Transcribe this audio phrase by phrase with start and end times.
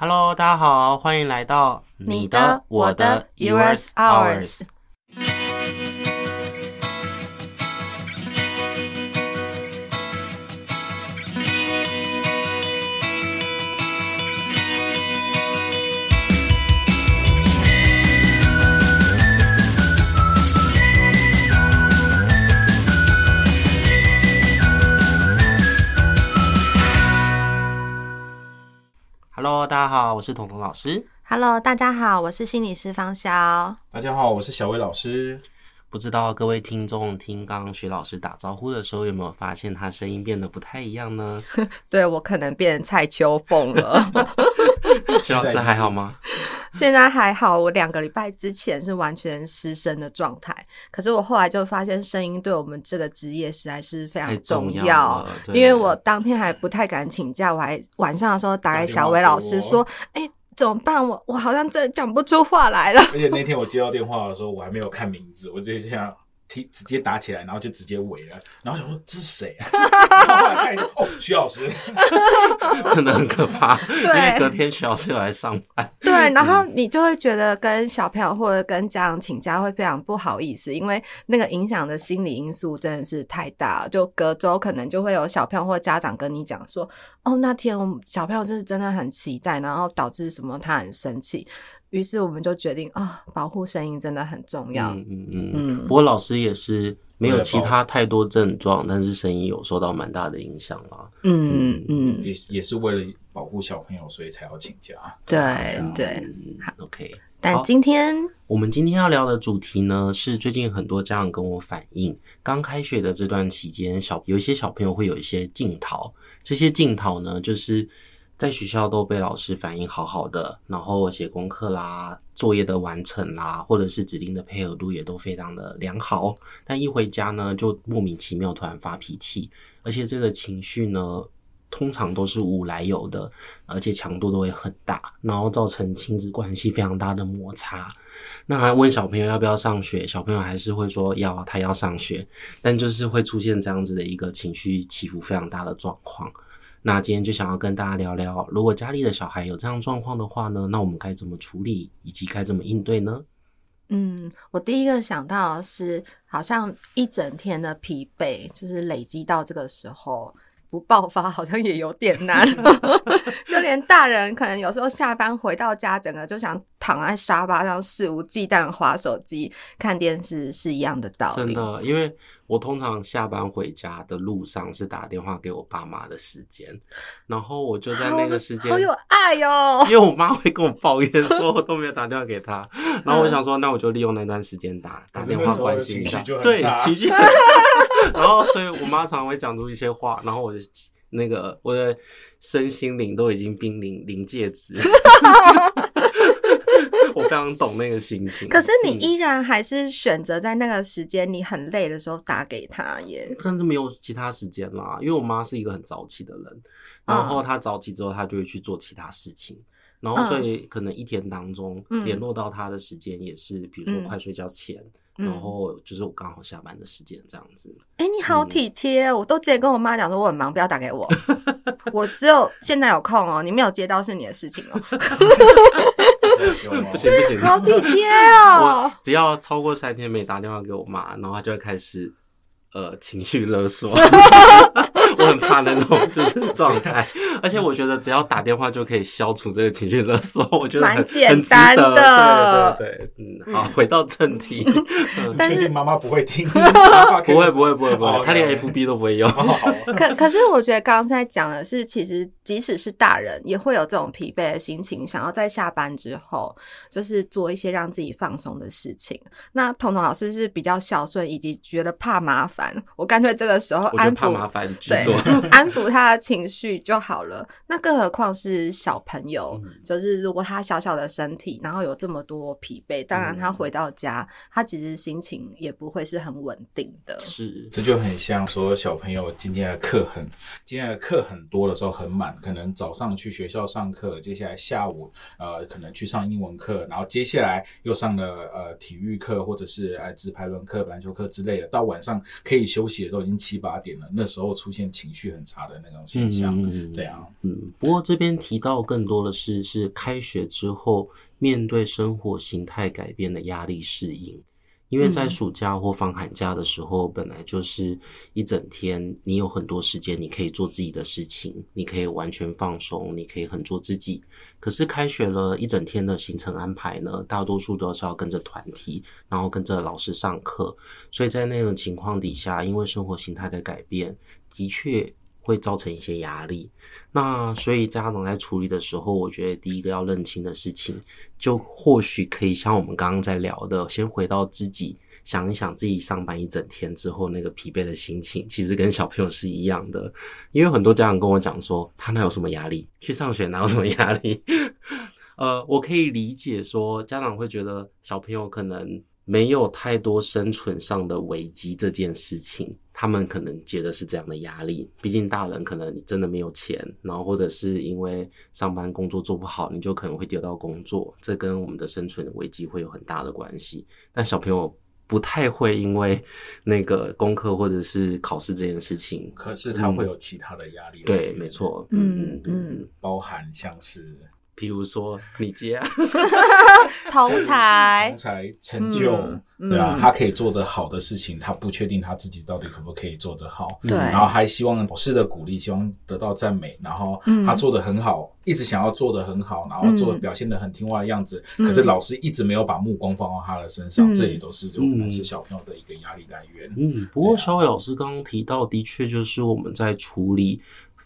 [0.00, 4.60] Hello，大家好，欢迎来到你的、我的、Yours、Ours。
[29.68, 31.06] 大家好，我是彤彤老师。
[31.24, 33.76] Hello，大家好，我是心理师方潇。
[33.92, 35.38] 大家好，我是小薇老师。
[35.90, 41.42] 不知道各位听众听刚刚徐老师打招呼的时候，有没有发现他声音变得不太一样呢？
[41.88, 44.04] 对，我可能变蔡秋凤了。
[45.24, 46.14] 徐老师还好吗？
[46.72, 50.54] 现在还好，我两个礼拜之前是完全失声的状态，
[50.90, 61.08] 可是我后来就发现声音对我们这个职业实在是非常重要，重要因为我当天还不太敢请假，我还晚上的时候打给小伟老师说：“哎、欸，怎么办？
[61.08, 66.12] 我我好像真的讲不出话来了。”而且那天我接到电话的时候，我还没有看名字，我直接这样。
[66.48, 69.68] 直接打起来，然后就直接围了，然后想说这是谁啊？
[70.26, 71.68] 然后后来看一下，哦，徐老师，
[72.94, 73.76] 真的很可怕。
[73.86, 75.92] 对，因为隔天徐老师又来上班。
[76.00, 83.88] 对，然后你就会觉得跟小朋友或者跟家长请假会非常不好意思，因为那个影响的心理因素真的是太大了。
[83.88, 86.88] 就隔周可能就会有小朋友或家长跟你讲说，
[87.24, 91.46] 哦，那天小朋友就是真的很期待，然后导致什么他很生气。
[91.90, 94.92] 于是我们就决定啊，保护声音真的很重要。
[94.94, 95.78] 嗯嗯嗯嗯。
[95.82, 101.10] 不过老师也是没有其他太多症状，但是声音有受到蛮大的影响啦。
[101.22, 104.94] 嗯嗯，也也是为了保护小朋友，所以才要请假。
[105.26, 105.38] 对
[105.94, 106.26] 对，
[106.64, 107.10] 好 OK。
[107.40, 108.16] 但今天
[108.48, 117.88] 我们今天要聊的主题呢，是最近很多家长跟我反映，刚开学的这段期间，小有一些小朋友会有一些镜头，这些镜头呢，就是。
[118.38, 126.32] 在学校都被老师反映好好的，然后写功课啦、作业的完成啦，或者是指令的配合度也都非常的良好。
[126.64, 129.50] 但一回家呢，就莫名其妙突然发脾气，
[129.82, 131.20] 而且这个情绪呢，
[131.68, 133.28] 通常都是无来由的，
[133.66, 137.92] 而且强度都会很大，然后造成亲子关系非常大的摩擦。
[138.46, 142.24] 那还问小朋友要不要上学，小朋友还是会说要，他要上学，
[142.62, 146.32] 但就是会出现这样子的一个情绪起伏非常大的状况。
[146.82, 153.20] 那今天就想要跟大家聊聊，如果家里的小孩有这样状况的话呢，那我们该怎么处理，以及该怎么应对呢？
[153.88, 160.34] 嗯，我第一个想到的是，好像一整天的疲惫，就是累积到这个时候
[160.70, 162.46] 不爆发，好像也有点难。
[163.48, 171.36] 就连大人可能有时候下班回到家，整个就想躺在沙发上肆无忌惮滑手机、看电视是一样的道理。
[171.36, 172.16] 真的，因为。
[172.48, 176.68] 我通常下班回家的路上是打电话给我爸妈的时间，
[177.26, 179.84] 然后我就在那个时间，好有爱哟。
[179.84, 182.66] 因为我妈会跟我抱怨 说我都没有打电话给她，
[183.04, 187.30] 然后我想说，那我就利用那段时间打打电话关心一下，对，情绪 很差。
[188.14, 190.58] 然后所以我妈常常会讲出一些话，然后我的
[191.10, 191.94] 那个我的
[192.40, 194.74] 身心灵都已经濒临临界值。
[197.38, 203.28] 我非常懂那个心情，可是你依然还是选择在那个时间你很累的时候打给他耶。
[203.42, 206.62] 但是没有其他时间啦，因为我妈是一个很早起的人，
[207.04, 209.58] 然后她早起之后，她就会去做其他事情，
[210.00, 214.76] 然后所以可能一天当中联络到他的时间也是，比如说快睡觉前。
[215.18, 217.76] 然后就是我刚好下班的时间这样子。
[217.96, 221.08] 哎、欸，你好体贴，嗯、我都直接跟我妈讲说我很忙，不要打给我。
[221.92, 224.78] 我只有现在有空哦，你没有接到是你的事情哦。
[224.78, 224.96] 不
[226.96, 228.08] 行不行， 好体贴
[228.46, 228.88] 哦。
[229.02, 232.14] 只要超过三天没打电话给我妈，然后她就会开始
[232.72, 233.90] 呃情绪勒索。
[233.90, 237.08] 我很怕那种就是状态，
[237.42, 242.76] 而且我觉得只要打电话就可以消除这个情绪勒索，我觉得蛮简单的。
[242.76, 243.10] 对对对，
[243.46, 244.66] 嗯，好，回到正题。
[245.36, 246.46] 但是妈妈不会听，
[247.24, 249.30] 不会不会不会不会，他连 FB 都不会用。
[249.96, 256.54] 可可是我觉得刚才讲的是，其实即使是大人也会有这种疲惫的心情，想要在下班之后
[256.90, 259.20] 就是做一些让自己放松的事情。
[259.52, 265.04] 那彤彤老师是比较孝顺，以及觉得怕麻烦，我干脆这个时候安抚麻烦对。
[265.50, 267.27] 安抚他的情绪就好了。
[267.66, 277.18] 那更何况是小朋友，嗯、就是如果他小小的身体，然后有这么多疲惫，当然他回到家，嗯、他其实心情也不会是很稳定的。
[277.20, 280.26] 是，这就很像说小朋友今天的课很，
[280.64, 294.88] 今天的课很多的时候很满，可能早上去学校上课，接下来下午呃可能去上英文课，然后接下来又上了呃体育课或者是呃直排轮课、篮球课之类的，到晚上可以休息的时候已经七八点了，那时候出现。
[294.90, 304.42] 情绪很差的那种现象，嗯嗯嗯对啊，啊，嗯，不过这边提到更多的是是开学之后面对生活形态改变的压力适应。
[304.90, 307.98] 因为在暑假或放寒假的时候，嗯、本来就是
[308.32, 314.24] 一整天，你有很多时间，你可以做自己的事情，你可以完全放松，你可以很做自己。
[314.58, 320.74] 可是开学了一整天的行程安排呢，大多数都是要跟着团体，然后跟着老师上课，
[321.10, 324.16] 所以在那种情况底下，因为生活形态的改变，
[324.54, 325.14] 的确。
[325.48, 326.70] 会造成一些压力，
[327.10, 330.94] 那所以家长在处理的时候，我觉得第一个要认清的事情，
[331.38, 340.12] 就或许可以像我们刚刚在聊的，先回到自己想一想，自己上班一整天之后那个疲惫的心情，其实跟小朋友是一样的。
[340.52, 342.86] 因为很多家长跟我讲说，他哪有什么压力？
[343.00, 344.44] 去上学哪有什么压力？
[345.38, 349.02] 呃，我可以理解说，家长会觉得小朋友可能。
[349.30, 354.90] 没有太多生存上的危机这件事情，他们可能觉得是这样的压力。
[355.02, 363.86] 毕竟大人可能你真的没有钱，然后或者是因为上班工作做不好，你就可能会丢掉工作，这跟我们的生存危机会有很大的关系。
[364.14, 364.74] 但小朋友
[365.06, 366.24] 不太会因为
[366.64, 371.02] 那个功课或者是考试这件事情，可是他会有其他的压力。
[371.02, 374.16] 嗯、对，没错，嗯嗯嗯，包含像是。
[374.58, 375.86] 比如说你接啊，
[377.12, 379.14] 同才、同才成就，
[379.58, 396.68] 嗯、对啊，嗯、他可以做得好的事情，他不确定他自己到底可不可以做得好，对，然后还希望老师的鼓励，希望得到赞美，然后他做得很好，嗯、一直想要做得很好，然后做的表现得很听话的样子，嗯、可是老师一直没有把目光放到他的身上，嗯、这也都是我们是小朋友的一个压力来源。
[396.76, 400.60] 嗯，不过小伟老师刚刚提到，的确就是我们在处理。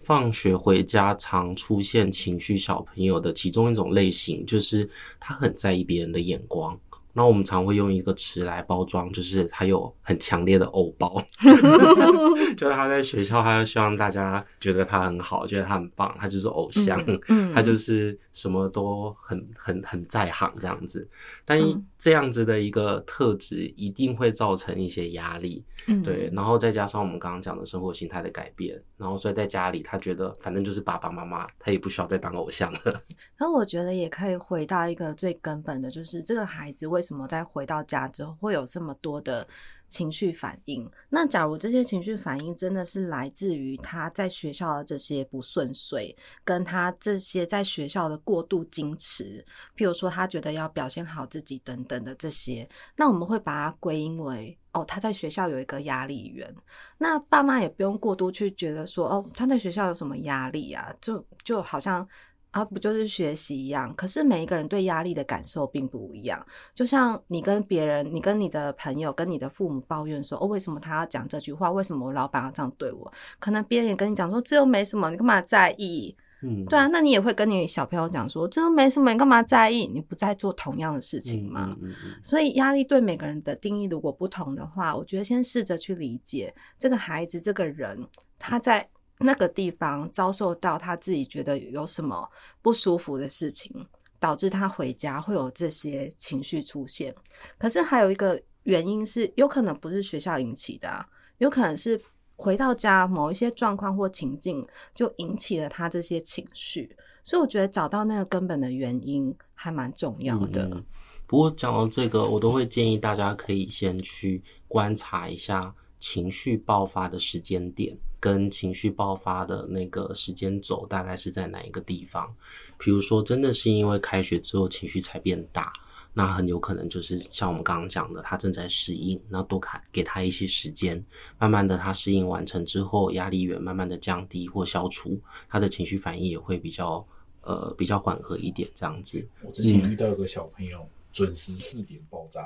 [0.04, 4.88] 放学回家常出现情绪小朋友的其中一种类型，就是
[5.20, 6.78] 他很在意别人的眼光。
[7.14, 11.22] 那我们常会用一个词来包装，就是他有很强烈的偶包，
[12.56, 21.06] 就是他在学校，他就希望大家觉得他很好，觉得他很棒，他就是偶像， 嗯嗯、他就是什么都很很很在行这样子。
[21.44, 21.60] 但
[21.98, 26.30] 这样子的一个特质，一定会造成一些压力，嗯、对。
[26.32, 33.02] 然后再加上我们刚刚讲的生活形态的改变，然后所以在家里，他觉得反正就是爸爸妈妈，他也不需要再当偶像了。
[33.38, 39.44] 那我觉得也可以回到一个最根本的，就是这个孩子为为什么在回到家之后会有这么多的
[39.92, 40.90] 情绪反应？
[41.10, 49.44] 那假如这些情绪反应真的是来自于他在学校的这些不顺遂，跟他这些在学校的过度矜持，
[49.76, 56.52] 譬如说他觉得要表现好自己等等的这些，那我们会把它归因为哦，他在学校有一个压力源。
[56.96, 60.90] 那爸妈也不用过度去觉得说哦，他在学校有什么压力啊？
[61.00, 62.08] 就就好像。
[62.52, 63.92] 啊，不就是学习一样？
[63.96, 66.46] 可是每一个人对压力的感受并不一样。
[66.74, 71.72] 就像你跟别人，你跟你的朋友，跟你的父母抱怨说：“哦，为什么他要讲这句话？
[71.72, 73.10] 为什么我老板要这样对我？”
[73.40, 76.14] 可能别人也跟你讲说：“这又没什么，你干嘛在意？”
[76.44, 79.86] 嗯，对啊，那你也会跟你小朋友讲说：“这又没什么，你干嘛在意？
[79.86, 82.10] 你不在做同样的事情吗？”嗯嗯嗯。
[82.22, 88.06] 所以压力对每个人的定义如果不同的话，我觉得先试着去理解这个孩子，这个人
[88.38, 88.86] 他在。
[89.22, 92.28] 那个地方遭受到他自己觉得有什么
[92.60, 93.70] 不舒服的事情，
[94.18, 97.14] 导致他回家会有这些情绪出现。
[97.58, 101.06] 可是还有一个原因是，有可能不是学校引起的，
[101.38, 102.00] 有可能是
[102.36, 106.96] 回到家某一些状况或情境就引起了他这些情绪。
[107.24, 110.82] 所以我觉得找到那个根本的原因还蛮重要的。
[111.26, 117.96] 不过讲到这个，我都会建议大家可以先去观察一下情绪爆发的时间点。
[118.22, 122.32] 跟情绪爆发的那个时间轴大概是在哪一个地方？
[122.78, 125.72] 比如说，真的是因为开学之后情绪才变大，
[126.14, 131.04] 那很有可能就是像我们刚刚讲的，他正在适应，那多给给他一些时间，
[131.36, 137.04] 慢慢的他适应完成之后，压力源慢慢的降低或消除，他的情绪反应也会比较
[137.40, 139.28] 呃比较缓和一点，这样子。
[139.42, 140.88] 我之前遇到一个小朋友。
[141.12, 142.42] 嗯准时四点爆炸，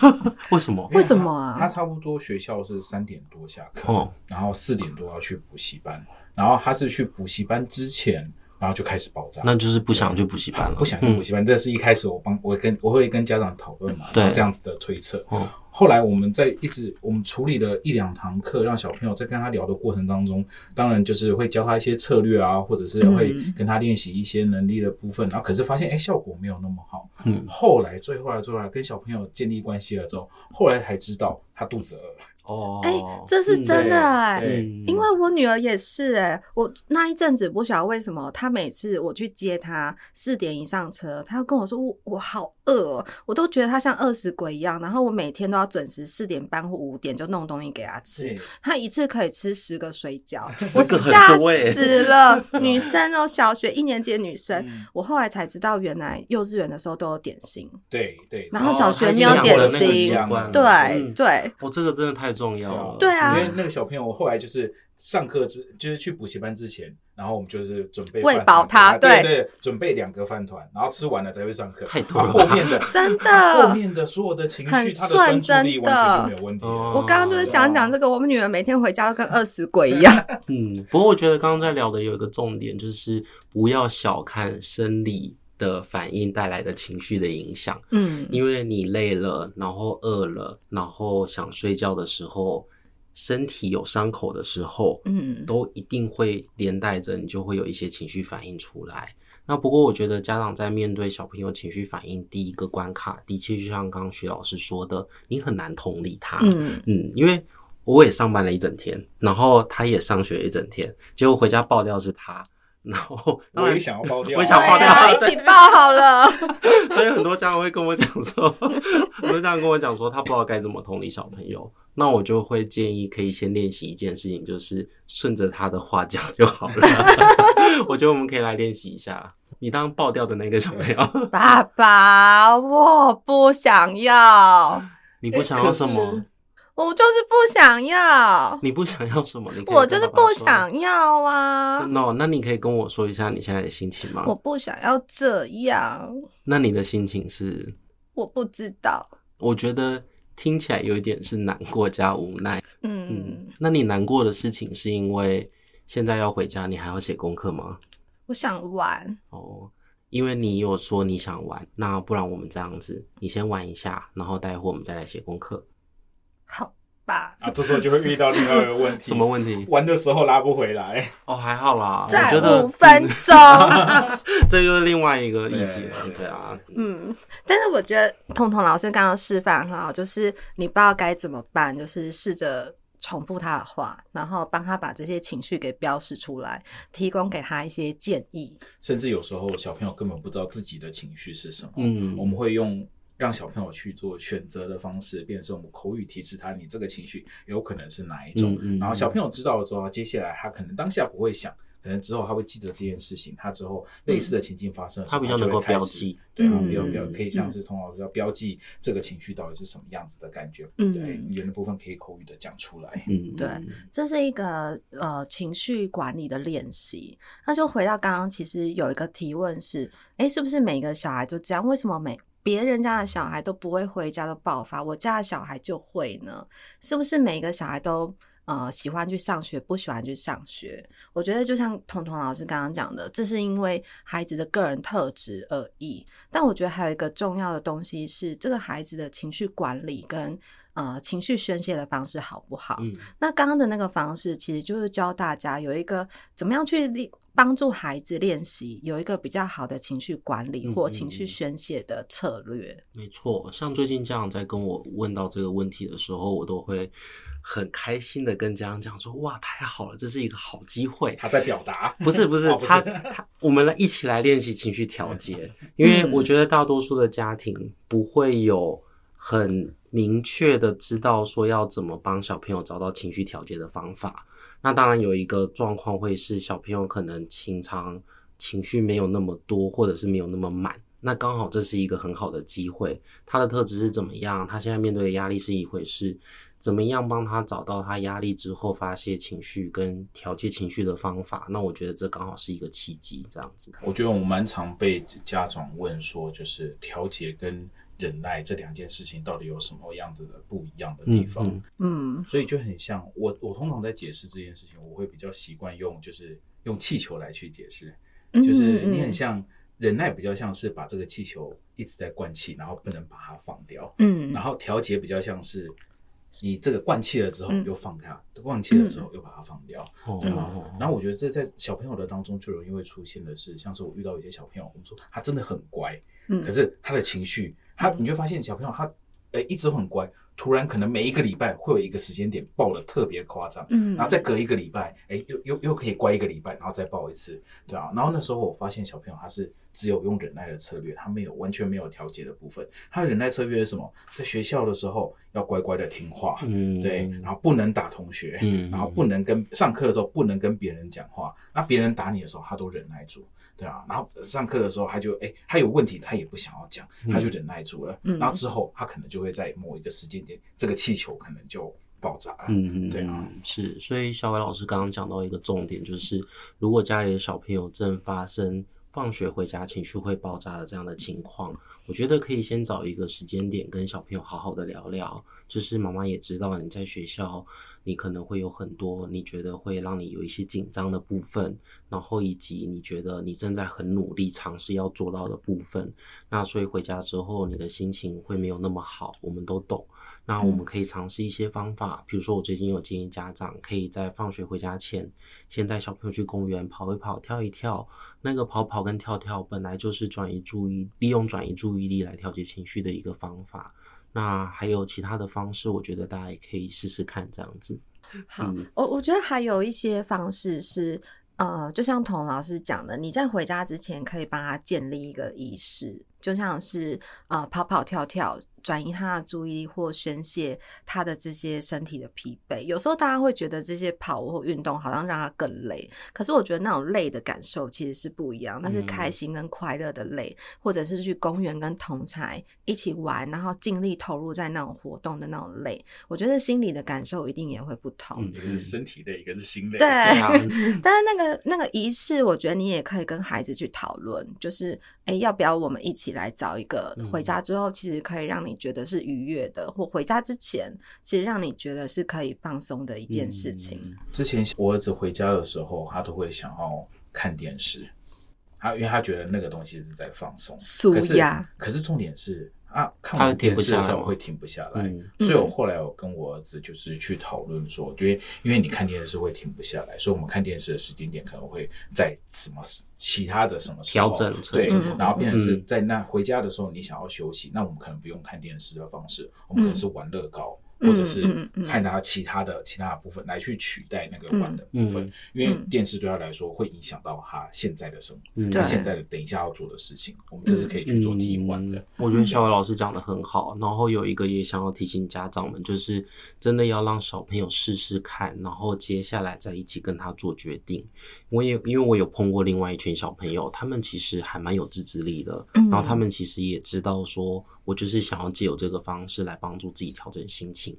[0.52, 0.86] 为什么？
[0.92, 1.56] 为什么啊？
[1.58, 8.30] 他差不多学校是三点多下课，哦、然后四点多要去补习班，然后他是去补习班之前。
[8.60, 11.42] 然后就开始爆炸，那就是不想去补习班了，不想去补习班。
[11.42, 15.24] 但是一开始我帮我跟我会跟家长讨论嘛，对这样子的推测。
[15.80, 20.44] 后来我们在一直我们处理了一两堂课，让小朋友在跟他聊的过程当中，
[20.74, 25.26] 当然就是会教他一些策略啊，或者是会跟他练习一些能力的部分。
[25.30, 27.08] 然后可是发现哎效果没有那么好。
[27.24, 32.02] 嗯，后来最后来最后来跟小朋友建立关系了之后，后来才知道他肚子饿。
[32.46, 32.92] 哦，哎、
[33.28, 34.42] 这是真的哎、
[34.84, 44.80] 因为我女儿也是哎、我那一阵子不晓得为什么，她每次我去接她四点一上车，她要跟我说我我好饿哦，我都觉得她像饿死鬼一样。
[44.80, 50.44] 然后我每天都要准时四点半或五点就弄东西给他吃，他一次可以吃十个水饺，
[50.76, 51.38] 我吓
[51.72, 52.44] 死了。
[52.60, 60.12] 女生哦，小学一年级的女生，嗯我后来才知道原来幼稚园的时候都有点心，对对，然后小学没有点心，
[60.52, 71.84] 对对，我，这个真的太重要了，对啊，因为那个小朋友后来就是上课之，就是去补习班之前，然后我们就是准备喂饱他，对对，准备两个饭团，然后吃完了才会上课。
[71.86, 76.66] 太多了，后面的 真的，后面的所有的情绪，他的专注力完全就没有问题。
[76.66, 80.14] 我刚刚就是想讲这个，我们女儿每天回家都跟饿死鬼一样。
[80.48, 87.80] 嗯，不过我觉得刚刚在聊的有一个重点，就是不要小看生理的反应带来的情绪的影响。
[87.90, 92.66] 嗯，因为你累了，然后饿了，然后想睡觉的时候，
[93.14, 99.14] 身体有伤口的时候，嗯，都一定会连带着你就会有一些情绪反应出来。
[99.46, 106.38] 那不过我觉得家长在面对小朋友情绪反应第一个关卡，的确就像刚刚徐老师说的，你很难同理他。
[106.42, 107.42] 嗯嗯，因为
[107.84, 112.46] 我也上班了一整天，然后他也上学了一整天，结果回家爆掉是他。
[112.82, 116.26] 然后我也想要爆掉，我也想爆掉，啊、 一起爆好了。
[116.94, 118.48] 所以很多家长会跟我讲说，
[119.12, 121.70] 很多家长跟我讲说，他不知道该怎么同理小朋友。
[121.94, 126.74] 那我就会建议可以先练习一件事情，就是顺着他的话讲就好了。
[127.88, 131.28] 我觉得我们可以来练习一下，你当爆掉的那个小朋友。
[131.28, 134.82] 爸爸，我不想要。
[135.20, 136.20] 你不想要什么？
[136.74, 138.58] 我就是不想要。
[138.62, 139.52] 你不想要什么？
[139.54, 141.84] 你我就是不想要啊。
[141.86, 144.24] no，那你可以跟我说一下你现在的心情吗？
[144.26, 146.10] 我不想要这样。
[146.44, 147.76] 那你的心情是？
[148.14, 149.06] 我不知道。
[149.38, 150.02] 我觉得
[150.40, 152.64] 听起来有一点是难过加无奈。
[152.80, 155.46] 嗯，嗯，那你难过的事情是因为
[155.84, 157.78] 现在要回家，你还要写功课吗？
[158.24, 159.18] 我想玩。
[159.28, 159.70] 哦，
[160.08, 165.66] 因为你有说你想玩，那不然我们这样子，你先玩一下，然后待会我们再来写功课。
[166.46, 166.74] 好
[167.10, 167.34] 吧。
[167.40, 169.06] 啊，这时候就会遇到另外一个问题。
[169.08, 169.66] 什么问题？
[169.68, 171.10] 玩的时候拉不回来。
[171.24, 173.36] 哦，还好啦，再我觉得五分钟，
[174.48, 176.08] 这就是另外一个议题了。
[176.16, 177.14] 对啊，嗯，
[177.44, 186.62] 但是我觉得彤彤老师刚刚示范很好，就是你不知道该怎么办，就是试着重复他的话，然后帮他把这些情绪给标示出来，
[186.92, 188.56] 提供给他一些建议。
[188.80, 192.86] 甚至有时候小朋友根本不知道自己的情绪是什么，嗯，我们会用。
[193.20, 198.54] 让小朋友去做选择的方式，变成我们口语提示他，你这个情绪有可能是哪一种。
[198.62, 203.34] 嗯嗯、然后小朋友知道了之后，接下来他可能当下不会想，可能之后他会记得这件事情。
[203.36, 210.66] 他之后类似的情境发生的时候，他比较能够标记，对，嗯、比较比较可以像是通常要标记这个情绪到底是什么样子的感觉。
[210.78, 213.04] 嗯，对，语言的部分可以口语的讲出来。
[213.06, 213.46] 嗯， 对，
[213.90, 217.18] 这是一个呃情绪管理的练习。
[217.46, 221.66] 那就回到刚刚，其实有一个提问是：哎，是不是每个小孩就这样？
[221.68, 226.46] 为什么每别人家的小孩都不会回家都爆发，我家的小孩就会呢？
[226.80, 228.14] 是不是每个小孩都
[228.46, 230.82] 呃喜欢去上学，不喜欢去上学？
[231.12, 236.06] 我觉得就像彤彤老师刚刚讲的，这是因为孩子的个人特质而已。
[236.30, 240.38] 但我觉得还有一个重要的东西是，这个孩子的情绪管理跟
[240.74, 242.78] 呃情绪宣泄的方式好不好？
[242.80, 246.88] 嗯，那刚刚的那个方式其实就是教大家有一个怎么样去
[247.34, 252.72] 帮助孩子练习有一个比较好的情绪管理或情绪宣泄的策略。
[252.72, 256.90] 嗯嗯、没错，像最近家长在跟我问到这个问题的时候，我都会
[257.42, 268.82] 很开心的跟家长讲说：“哇，太好了，这是一个好机会。”他在表达，不是不是，哦、不是他他，我们来一起来练习情绪调节， 因为我觉得大多数的家庭不会有
[269.16, 274.26] 很明确的知道说要怎么帮小朋友找到情绪调节的方法。
[274.62, 278.02] 那当然有一个状况会是小朋友可能情常
[278.36, 280.80] 情绪没有那么多，或者是没有那么满。
[281.02, 283.00] 那刚好这是一个很好的机会。
[283.24, 284.46] 他的特质是怎么样？
[284.46, 286.14] 他现在面对的压力是一回事，
[286.58, 291.46] 怎么样帮他找到他压力之后发泄情绪跟调节情绪的方法？
[291.48, 293.72] 那我觉得这刚好是一个契机，这样子。
[293.80, 297.66] 我觉得我们蛮常被家长问说，就是调节跟
[298.00, 301.46] 忍耐这两件事情到底有什么样子的不一样的地方？
[301.46, 307.94] 嗯，嗯，所以就很像我，我通常在解释这件事情，我会比较习惯用就是用气球来去解释，
[308.32, 309.44] 就是你很像
[309.78, 315.70] 忍耐，比较像是把这个气球一直在灌气，然后不能把它放掉，嗯，然后调节比较像是
[316.40, 319.84] 你这个灌气了之后又放开，灌气了之后又把它放掉，
[320.22, 320.50] 对吧？
[320.78, 326.00] 然后我觉得这在小朋友的当中最容易会出现的是，像是我遇到一些小朋友，我们说他真的很乖，
[326.44, 327.54] 可是他的情绪。
[327.80, 328.84] 他，你就发现小朋友他，
[329.32, 330.06] 诶、欸，一直都很乖，
[330.36, 342.66] 突然可能每一个礼拜会有一个时间点爆的特别夸张，嗯，然后再隔一个礼拜，哎，又又又可以乖一个礼拜，然后再爆一次，对啊，然后那时候我发现小朋友他是只有用忍耐的策略，他没有完全没有调节的部分。
[342.90, 343.92] 他的忍耐策略是什么？
[344.16, 353.26] 在学校的时候要乖乖的听话，嗯，对，然后不能打同学，嗯，然后不能跟上课的时候不能跟别人讲话，那别人打你的时候他都忍耐住。
[353.56, 357.98] 对啊，然后上课的时候，他就哎，他有问题，他也不想要讲，他就忍耐住了。
[358.04, 362.44] 嗯，然后之后他可能就会在某一个时间点，这个气球可能就爆炸了。
[362.48, 363.78] 嗯嗯，对啊，是。
[363.78, 366.26] 所以小伟老师刚刚讲到一个重点，就是
[366.58, 371.54] 如果家里的小朋友正发生放学回家情绪会爆炸的这样的情况，
[371.86, 375.24] 我觉得可以先找一个时间点跟小朋友好好的聊聊。
[375.48, 377.44] 就是妈妈也知道你在学校。
[377.82, 385.90] 你可能会有很多你觉得会让你有一些紧张的部分，然后以及你觉得你正在很努力尝试要做到的部分，
[386.28, 389.82] 那所以回家之后你的心情会没有那么好，我们都懂。
[390.30, 395.10] 那我们可以尝试一些方法，比如说我最近有建议家长可以在放学回家前，
[395.48, 397.84] 先带小朋友去公园跑一跑、跳一跳。
[398.22, 403.66] 那个跑跑跟跳跳本来就是转移注意，利用转移注意力来调节情绪的一个方法。
[404.12, 407.76] 那还有其他的方式，我觉得大家也可以试试看这样子。
[408.28, 411.00] 好，嗯、我我觉得还有一些方式是，
[411.38, 418.38] 呃，就像童老师讲的，你在回家之前可以帮他建立一个仪式，就像是呃跑跑跳跳。
[418.62, 422.62] 转移他的注意力或宣泄他的这些身体的疲惫。
[422.62, 428.60] 有时候大家会觉得这些跑或运动好像让他更累，可是我觉得那种累的感受其实是不一样。
[428.62, 435.84] 那是开心跟快乐的累，嗯、或者是去公园跟同才一起玩，然后尽力投入在那种活动的那种累。
[436.08, 438.24] 我觉得心理的感受一定也会不同。
[438.24, 439.78] 一个是身体累，一个是心累。
[439.78, 439.86] 对，
[440.82, 448.49] 但是那个那个仪式，我觉得你也可以跟孩子去讨论，就是哎，要不要我们一起来找一个回家之后，其实可以让你。
[448.50, 453.80] 你觉得是愉悦的，或回家之前，其实让你觉得是可以放松的一件事情。
[453.84, 457.88] 嗯、之前我儿子回家的时候，他都会想要看电视，
[458.58, 460.56] 他因为他觉得那个东西是在放松。
[460.58, 461.40] 舒压。
[461.56, 462.52] 可是重点是。
[462.72, 472.62] 啊，看完电视的时候会停不下来，嗯、所以我后来我跟我儿子就是去讨论说，因为因为你看电视会停不下来，所以我们看电视的时间点可能会在什么
[472.96, 480.56] 其他的什么时候调整，对，然后变成是在那回家的时候你想要休息，那我们可能不用看电视的方式，我们可能是玩乐高。
[480.80, 481.22] 或者是
[481.66, 491.84] 看他其他的其他的部分来去取代那个玩的部分，因为电视对他来说会影响到他现在的生活，他现在的等一下要做的事情，我们这是可以去做替换的。
[491.96, 496.06] 我觉得小伟老师讲的很好，然后有一个也想要提醒家长们，就是
[496.38, 500.84] 真的要让小朋友试试看，然后接下来再一起跟他做决定。
[501.28, 507.44] 我也因为我有碰过另外一群小朋友，他们其实还蛮有自制力的，然后他们其实也知道说。
[507.64, 510.76] 我就是想要借由这个方式来帮助自己调整心情，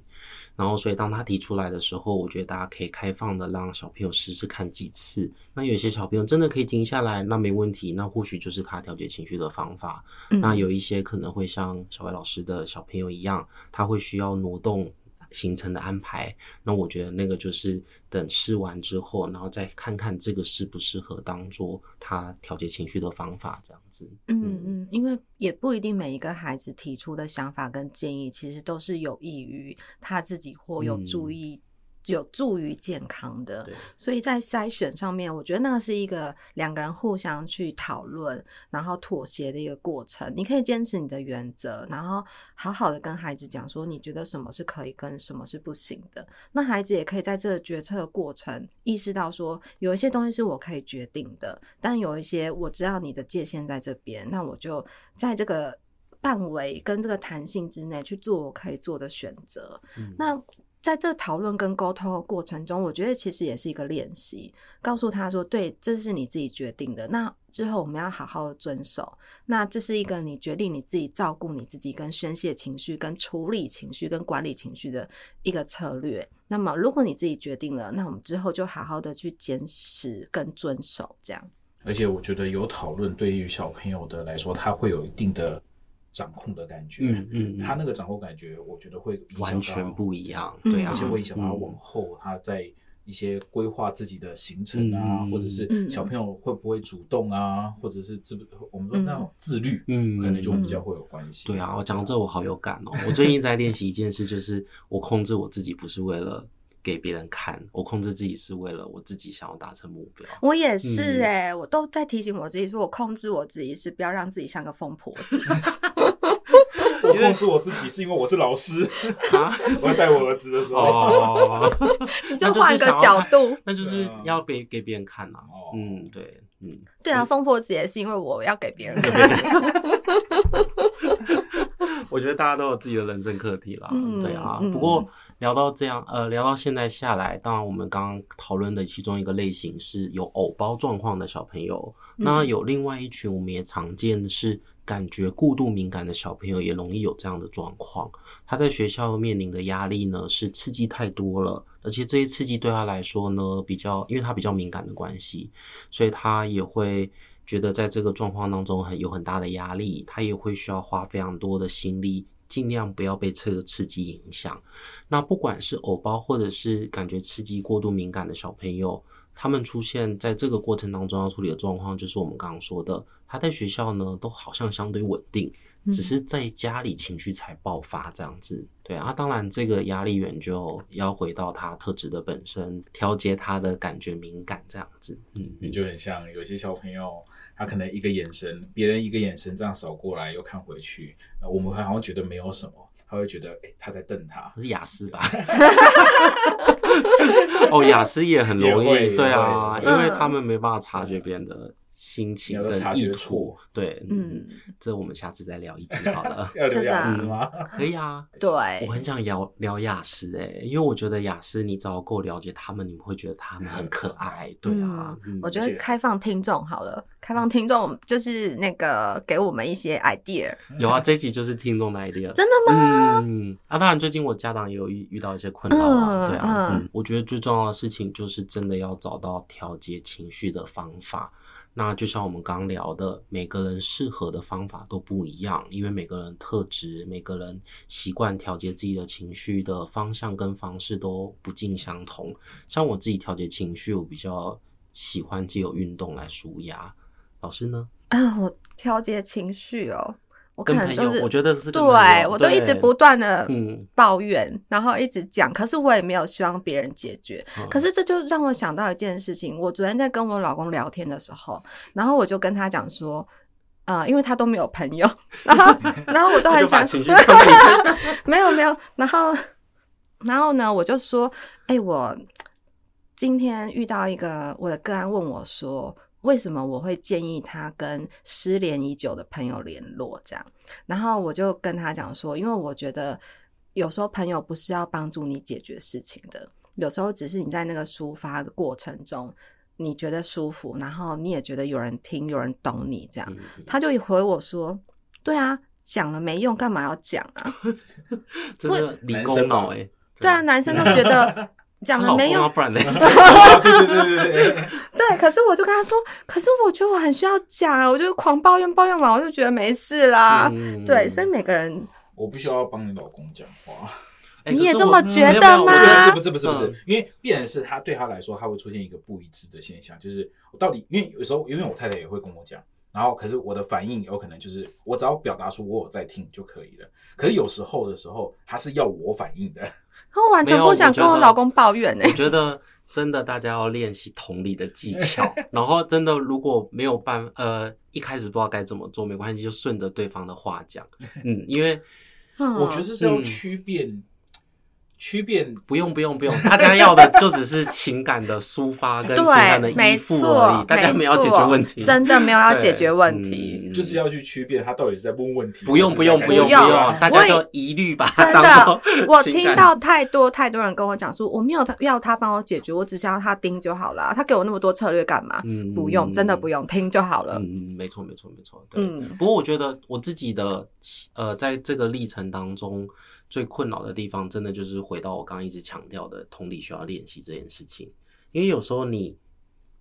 [0.56, 5.30] 然后所以当他提出来的时候，我觉得大家可以开放的让小朋友试试看几次。
[5.54, 10.04] 那有些小朋友真的可以停下来，那没问题，那或许就是他调节情绪的方法。
[10.30, 14.92] 嗯、那有一些可能会像小白老师的小朋友一样，他会需要挪动。
[15.32, 24.08] 行程的安排，那我觉得那个就是等试完之后，然后再看看这个适不适合当做他调节情绪的方法，这样子。
[24.28, 31.54] 嗯嗯，因为也不一定每一个孩子提出的想法跟建议，其实都是有益于他自己或有注意。
[31.54, 31.68] 嗯
[32.06, 40.32] 有助于健康的，所以在筛选上面，我觉得那是一个两个人互相去讨论，然后妥协的一个过程。
[40.34, 46.26] 你可以坚持你的原则，然后好好的跟孩子讲说，你觉得什么是可以，跟什么是不行的。
[46.50, 54.84] 那孩子也可以在这个决策的过程意识到说，有一些东西是我可以决定的，但有一些我知道你的界限在这边，那我就
[55.14, 55.78] 在这个
[56.20, 59.80] 范围跟这个弹性之内去做我可以做的选择。
[59.96, 60.42] 嗯、那。
[60.82, 67.06] 在这讨论跟沟通的过程中，我觉得其实也是一个练习，告诉他说：“对，这是你自己决定的。
[67.06, 69.16] 那之后我们要好好的遵守。
[69.46, 75.08] 那这是一个你决定你自己照顾你自己、跟宣泄情绪、跟处理情绪、跟管理情绪的
[75.44, 76.28] 一个策略。
[76.48, 81.50] 那么，如果你自己决定了，那我们之后就好好的去坚持跟遵守这样。
[81.84, 85.62] 而且，我觉得有讨论对于小朋友的来说，他会有一定的。”
[86.12, 92.70] 掌控的感觉，嗯嗯，他那个掌控感觉，我觉得会完全不一样，对啊，而且会影响他往后他在
[93.04, 98.38] 一些规划自己的行程啊，或者是小朋友会不会主动啊，或者是自
[98.70, 101.46] 我们说那种自律，嗯，可能就比较会有关系。
[101.46, 102.92] 对啊，我讲到这我好有感哦。
[103.06, 106.46] 我最近在练习一件事，就是我控制我自己，不是为了
[106.80, 110.24] 给别人看， 我控制自己是为了我自己想要达成目标。
[110.40, 115.40] 我也是哎，我都在提醒我自己，说我控制我自己是不要让自己像个疯婆子。
[117.12, 118.82] 我控制我自己，是因为我是老师。
[119.32, 121.76] 啊， 我要带我儿子的时候，哦，
[122.30, 125.40] 你就换个角度，那就是要给给别人看嘛。
[125.74, 126.70] 嗯，对，嗯，
[127.02, 129.12] 对啊，疯婆子也是因为我要给别人看。
[132.10, 134.54] 我觉得大家都有自己的人生课题啦，嗯、对啊。
[134.72, 148.10] 不过聊到这样，呃，聊到现在下来，当然我们刚刚讨论的其中一个类型是有偶包状况的小朋友，嗯、那有另外一群我们也常见的是感觉过度敏感的小朋友，也容易有这样的状况。
[148.46, 155.50] 他在学校面临的压力呢，是刺激太多了，而且这些刺激对他来说呢，比较因为他比较敏感的关系，
[155.90, 157.10] 所以他也会。
[157.44, 164.62] 觉得在这个状况当中很有很大的压力，他也会需要花非常多的心力，尽量不要被这个刺激影响。
[165.08, 175.50] 那不管是偶包或者是感觉刺激过度敏感的小朋友，他们出现在这个过程当中要处理的状况，就是我们刚刚说的，他在学校呢都好像相对稳定，
[175.86, 178.62] 只是在家里情绪才爆发这样子。
[178.82, 185.18] 对啊，当然这个压力源就要回到他特质的本身，调节他的感觉敏感这样子。
[185.32, 187.24] 嗯，你，就很像有些小朋友。
[187.62, 191.16] 他可能一个眼神，别人一个眼神这样扫过来又看回去，
[191.48, 192.72] 我们会好像觉得没有什么，
[193.08, 195.20] 他会觉得哎、欸，他在瞪他，是雅思吧？
[197.70, 201.72] 哦，雅思也很容易，对啊，因为他们没办法察觉别人的。
[201.92, 204.46] 心情跟意图，对，嗯，
[204.80, 206.50] 这我们下次再聊一集好了。
[206.56, 207.50] 要聊亚斯吗？
[207.76, 208.26] 可以啊。
[208.40, 208.48] 对，
[208.86, 214.52] 我很想聊聊亚斯诶，因为我觉得雅思，你只要够了解他们，你们会觉得他们很可爱。
[214.60, 220.56] 对啊，我觉得开放听众好了，开放听众就是那个给我们一些 idea。
[220.78, 222.32] 有啊，这集就是听众的 idea。
[222.32, 223.22] 真的吗？
[223.22, 231.30] 嗯，啊，当然最近我家长也有遇遇到一些困扰啊，对啊，嗯，我觉得最重要的事情就是真的要找到调节情绪的方法。
[231.74, 242.34] 那就像我们刚聊的，每个人适合的方法都不一样，因为每个人特质、每个人习惯调节自己的情绪的方向跟方式都不尽相同。
[242.68, 244.60] 像我自己调节情绪，我比较
[244.92, 246.94] 喜欢借由运动来舒压。
[247.40, 247.88] 老师呢？
[248.08, 250.16] 啊，我调节情绪哦。
[250.54, 251.82] 我可能都是，我觉得是对，
[252.28, 253.48] 我都一直不断的
[253.94, 257.42] 抱怨，嗯、然后一直讲，可是我也没有希望别人解决。
[257.58, 261.62] 嗯、可是这就让我想到一件事情，我昨天在跟我老公聊天的时候，
[261.94, 263.26] 然后我就跟他讲说，
[263.86, 265.10] 呃，因为他都没有朋友，
[265.44, 265.74] 然后
[266.06, 266.86] 然后我都很喜欢，
[268.26, 269.34] 没有没有，然后
[270.24, 271.26] 然后呢，我就说，
[271.66, 272.14] 哎、欸，我
[273.16, 275.96] 今天遇到一个我的个案问我说。
[276.22, 280.20] 为什么我会建议他跟失联已久的朋友联络？
[280.24, 280.46] 这样，
[280.86, 283.18] 然后我就跟他讲说，因为我觉得
[283.74, 289.34] 有时候朋友不是要帮助你解决事情的，有时候只是你在那个抒发的过程中，
[289.76, 294.78] 你觉得舒服，然后你也觉得有人听，有人懂你，这样，他就回我说
[295.24, 297.52] ：“对啊，讲了没用，干嘛要讲啊？”
[298.56, 299.88] 真的理工脑哎，
[300.20, 301.48] 对啊，男生都觉得。
[301.84, 302.48] 讲了没有？
[302.48, 302.80] 不然呢？
[303.62, 304.68] 对对对对对。
[304.92, 310.48] 对，可是我就跟他说，可是我觉得我很需要讲啊，我就狂抱怨抱怨完，我就觉得没事啦。
[310.52, 313.90] 嗯、对，所以每个人，我不需要帮你老公讲话。
[314.44, 316.10] 你也这么觉得吗？
[316.10, 322.60] 不是不是不是，嗯、因为必然是他对他来说，他会出现一个不一致的现象，就是我到底，因为有时候，因为我太太也会跟我讲。
[322.92, 326.86] 然后，可是我的反应有可能就是我只要表达出我有在听就可以了。
[327.16, 329.62] 可是有时候的时候，他是要我反应的。
[330.14, 332.04] 我完全不想跟我老公抱怨呢。
[332.06, 335.22] 我觉得真的，大家要练习同理的技巧。
[335.50, 340.86] 然后，真的如果没有办法，呃，一开始不知道该怎么做，没关系，就顺着对方的话讲。
[341.24, 341.80] 嗯，因为
[342.38, 343.90] 我觉得是要区别。
[345.02, 355.66] 区别不用不用不用， 大家要的就只是情感的抒发跟情感的依附而已，大家没有解决问题，真的没有要解决问题，嗯、就是要去区别他到底是在问问题。
[355.66, 356.60] 不用不用不用不用，
[357.00, 364.12] 大家就一律把它当做真的，我听到太多太多人跟我讲说，我没有他要他帮我解决，我只想要他盯就好了。
[364.14, 365.42] 他给我那么多策略干嘛？
[365.44, 367.40] 嗯，不用，真的不用，听就好了。
[367.40, 368.64] 嗯，没错没错没错。
[368.70, 370.64] 对，嗯，不过我觉得我自己的
[371.16, 372.86] 呃，在这个历程当中。
[373.32, 377.90] 最困扰的地方，真的就是回到我刚刚一直强调的同理需要练习这件事情。
[378.30, 379.16] 因为有时候你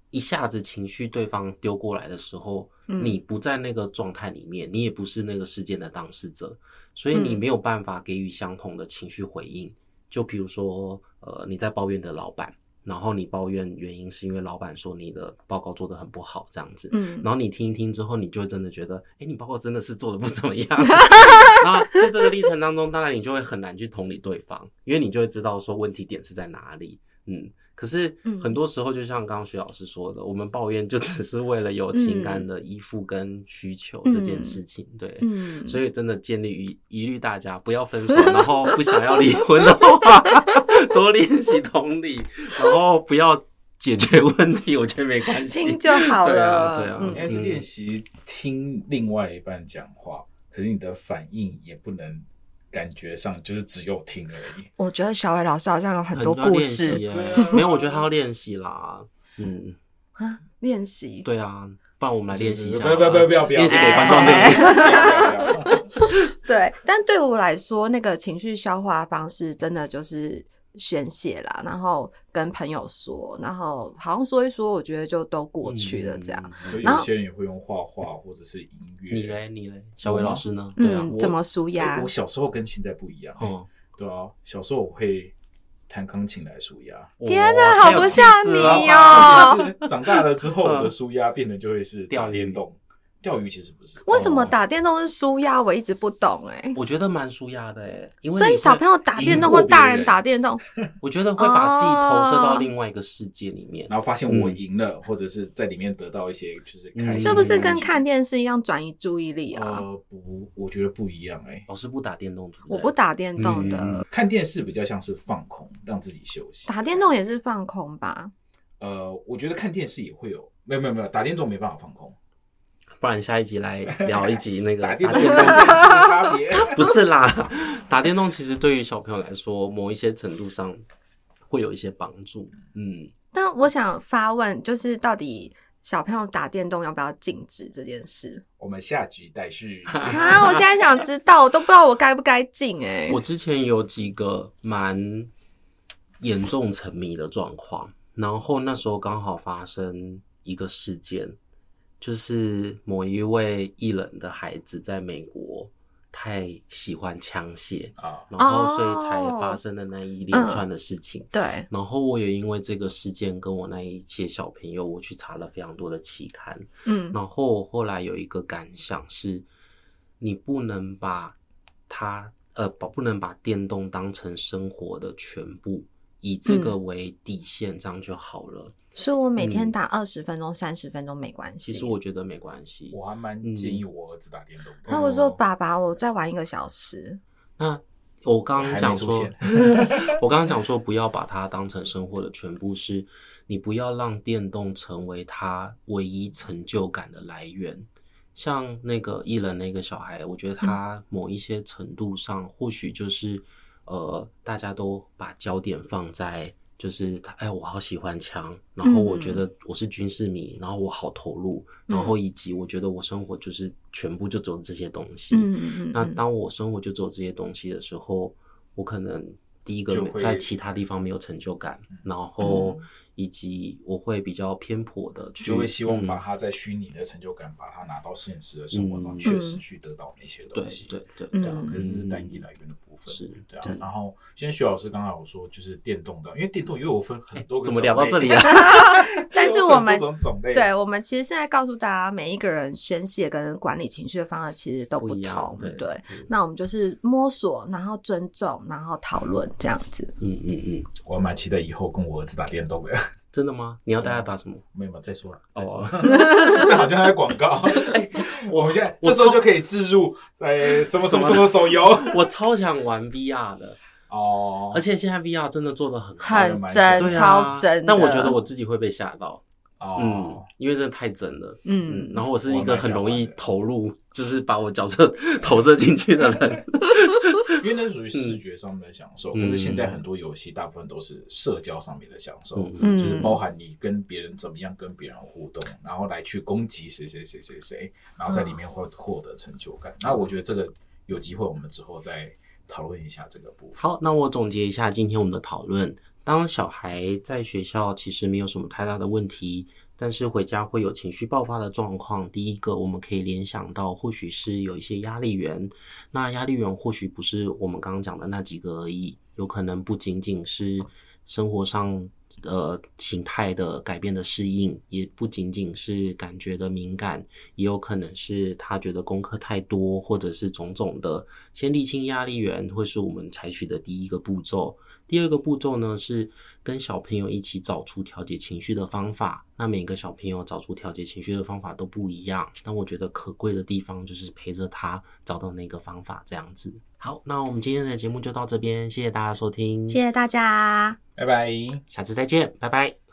[0.09, 6.57] 一下子情绪对方丢过来的时候，嗯、你不在那个状态里面，你也不是那个事件的当事者，
[6.95, 9.67] 所以你没有办法给予相同的情绪回应。
[9.67, 9.75] 嗯、
[10.09, 12.55] 就比如说，呃，你在抱怨的老板。
[12.83, 20.67] 然后你抱怨原因是因为老板说你的报告做得很不好这样子，嗯，然后你听一听之后，你就会真的觉得，哎，你报告真的是做得不怎么样。
[21.65, 26.99] 那在这个历程当中，当然你就会很难去同理对方，因为你就会知道说问题点是在哪里。
[27.27, 40.23] 嗯，可是很多时候，就像刚刚徐老师说的，我们抱怨就只是为了有情感的依附跟需求这件事情，对，嗯，所以真的建立于一律大家不要分手，然后不想要离婚的话，
[40.93, 42.19] 多练习同理，
[42.59, 43.45] 然后不要
[43.77, 46.27] 解决问题，我觉得没关系，听就好。
[46.27, 52.21] 了，对啊，对啊，应该是练习听另外一半讲话，可是你的反应也不能。
[52.73, 54.63] 感觉上就是只有听而已。
[54.77, 56.97] 我觉得小伟老师好像有很多故事，
[57.51, 59.01] 没有，我觉得他要练习啦。
[59.35, 59.75] 嗯
[60.13, 61.21] 啊，练习。
[61.21, 62.79] 对啊，不然我们来练习一下。
[62.79, 63.59] 不要不要不要不要不要！
[63.59, 64.49] 练习给观众练。
[66.47, 70.45] 对，但对我来说，那个情绪消化方式真的就是。
[70.75, 76.51] 宣泄啦，然后跟朋友说，然后好像说一说，我觉得就都过去了这样。
[76.73, 78.69] 嗯、有些人也会用画画或者是音
[79.01, 79.13] 乐。
[79.15, 79.49] 你嘞？
[79.49, 79.83] 你嘞？
[79.97, 80.73] 小伟老师呢？
[80.77, 82.01] 嗯、对啊，怎么舒压？
[82.01, 83.35] 我小时候跟现在不一样。
[83.39, 83.65] 哦，
[83.97, 85.33] 对啊，小时候我会
[85.87, 86.95] 弹钢琴来舒压。
[87.25, 89.75] 天哪，好不像你哦！
[89.89, 92.73] 长大了之后， 我的舒压变得就会是打电动。
[93.21, 95.61] 钓鱼其实不是，为什么打电动是舒压？
[95.61, 96.73] 我一直不懂哎、欸。
[96.75, 100.59] 我觉得蛮舒压的哎、欸，因为所以小朋友打电动或大人打电动，
[101.01, 107.21] 我觉得会把自己投射到另外一个世界里面，然后发现我赢了，嗯、或者是在里面得到一些就是开心。
[107.21, 109.77] 是不是跟看电视一样转移注意力啊？
[109.79, 111.65] 呃，不，我觉得不一样哎、欸。
[111.67, 112.75] 老师不打电动对不对？
[112.75, 116.67] 我不打电动的、嗯，看电视比较像是放空，让自己休息。
[116.67, 118.31] 打电动也是放空吧？
[118.79, 122.11] 呃，我觉得看电视也会有，没有没有没有，打电动没办法放空。
[122.99, 126.49] 不然下一集来聊一集那个 打电动的差别。
[126.75, 127.49] 不是啦，
[127.89, 130.77] 打电动其实对于小朋友来说，某一些程度上
[131.47, 132.49] 会有一些帮助。
[132.75, 138.45] 嗯，但我想发问，就是到底小朋友打电动要不要禁止这件事？
[138.59, 139.83] 我们下集待续。
[139.87, 143.09] 啊，我现在想知道，我都不知道我该不该禁哎。
[143.11, 145.27] 我之前有几个蛮
[146.21, 151.27] 严重沉迷的状况，然后那时候刚好发生一个事件。
[152.01, 155.69] 就是某一位艺人的孩子在美国
[156.11, 161.25] 太喜欢枪械啊，然后所以才发生了那一连串的事情。
[161.31, 166.59] 对，然后我也因为这个事件跟我那一些小朋友，我去查了非常多的期刊。
[166.85, 169.41] 嗯，然后我后来有一个感想是，
[170.19, 171.37] 你不能把
[171.87, 175.81] 他呃，把不能把电动当成生活的全部，
[176.21, 178.71] 以这个为底线，这样就好了。
[178.93, 181.71] 所以我每天打二十分钟、三十分钟没关系。
[181.71, 184.89] 其实我觉得没关系，我还蛮建议我儿子打电动的。
[184.89, 187.17] 那我说爸爸，我再玩一个小时。
[187.57, 187.79] 那
[188.23, 189.27] 我刚刚讲说，
[190.21, 193.05] 我刚刚讲说不要把它当成生活的全部，是
[193.47, 197.81] 你不要让电动成为他唯一成就感的来源。
[198.33, 203.41] 像那个艺人那个小孩，我觉得他某一些程度上，或许就是
[203.91, 206.53] 呃，大家都把焦点放在。
[206.77, 215.35] 就是他，哎，我好喜欢枪，然后我觉得我是军事迷，然后我好投入，然后以及我觉得我生活就是全部就走这些东西。
[215.35, 218.33] 嗯，那当我生活就走这些东西的时候，
[218.73, 219.23] 我可能
[219.63, 222.79] 第一个在其他地方没有成就感，然后。
[223.15, 230.87] 以及我会比较偏颇的去，就会希望把他在虚拟的成就感，把它拿到现实的生活中，确实去得到那些东西。
[230.87, 233.13] 对对对，可是是单一来源的部分。
[233.13, 233.77] 是，对啊。
[233.79, 237.65] 然后，现在徐老师刚刚有说，就是电动的，因为电动也有分很多个。
[237.65, 238.41] 怎么聊到这里啊？
[239.33, 239.99] 但是我们
[240.53, 245.57] 对，我们其实现在告诉大家，每一个人宣泄跟管理情绪的方式其实都不同。
[245.77, 250.13] 对，那我们就是摸索，然后尊重，然后讨论这样子。
[250.21, 252.91] 嗯嗯嗯，我蛮期待以后跟我儿子打电动的。
[253.31, 253.77] 真的吗？
[253.85, 254.55] 你要带他打什么？
[254.75, 255.39] 没有，再说了。
[255.53, 255.87] 哦，
[256.67, 257.61] 这好像在广告。
[257.93, 258.09] 哎，
[258.51, 261.97] 我们现在这时候就可以置入，哎，什么什么什么手游？
[262.13, 263.65] 我超想玩 VR 的
[264.09, 267.85] 哦，而且现在 VR 真的做的很很真，超真。
[267.85, 269.41] 但我觉得我自己会被吓到。
[269.79, 276.65] 哦、嗯，因为真的太真了，嗯，嗯，然后我是一个很容易投入，就是把我角色投射进去的人，
[277.63, 279.31] 因为那是属于视觉上面的享受。
[279.35, 289.95] 嗯、可是现在很多游戏大部分都是社交上面的享受，嗯、就是包含你跟别人怎么样跟别人互动，然后来去攻击谁谁谁谁谁，然后在里面会获得成就感。
[290.01, 290.71] 那、嗯、我觉得这个
[291.05, 292.31] 有机会，我们之后再
[292.67, 293.75] 讨论一下这个部分。
[293.81, 295.95] 好，那我总结一下今天我们的讨论。
[296.23, 302.29] 当小孩在学校其实没有什么太大的问题，但是回家会有情绪爆发的状况。
[302.31, 305.69] 第一个，我们可以联想到，或许是有一些压力源。
[306.09, 310.83] 那压力源或许不是我们刚刚讲的那几个而已，有可能不仅仅是
[311.27, 312.09] 生活上
[312.43, 317.23] 呃形态的改变的适应，也不仅仅是感觉的敏感，
[317.55, 321.25] 也有可能是他觉得功课太多，或者是种种的。
[321.53, 324.75] 先厘清压力源，会是我们采取的第一个步骤。
[325.11, 326.31] 第二个步骤呢，是
[326.63, 329.45] 跟小朋友一起找出调节情绪的方法。
[329.57, 336.73] 那每个小朋友找出调节情绪的方法都不一样，但我觉得可贵的地方就是陪着他找到那个方法，这样子。
[336.95, 341.51] 好，那我们今天的节目就到这边，谢谢大家收听，谢谢大家，拜拜，
[341.89, 343.10] 下次再见，拜拜。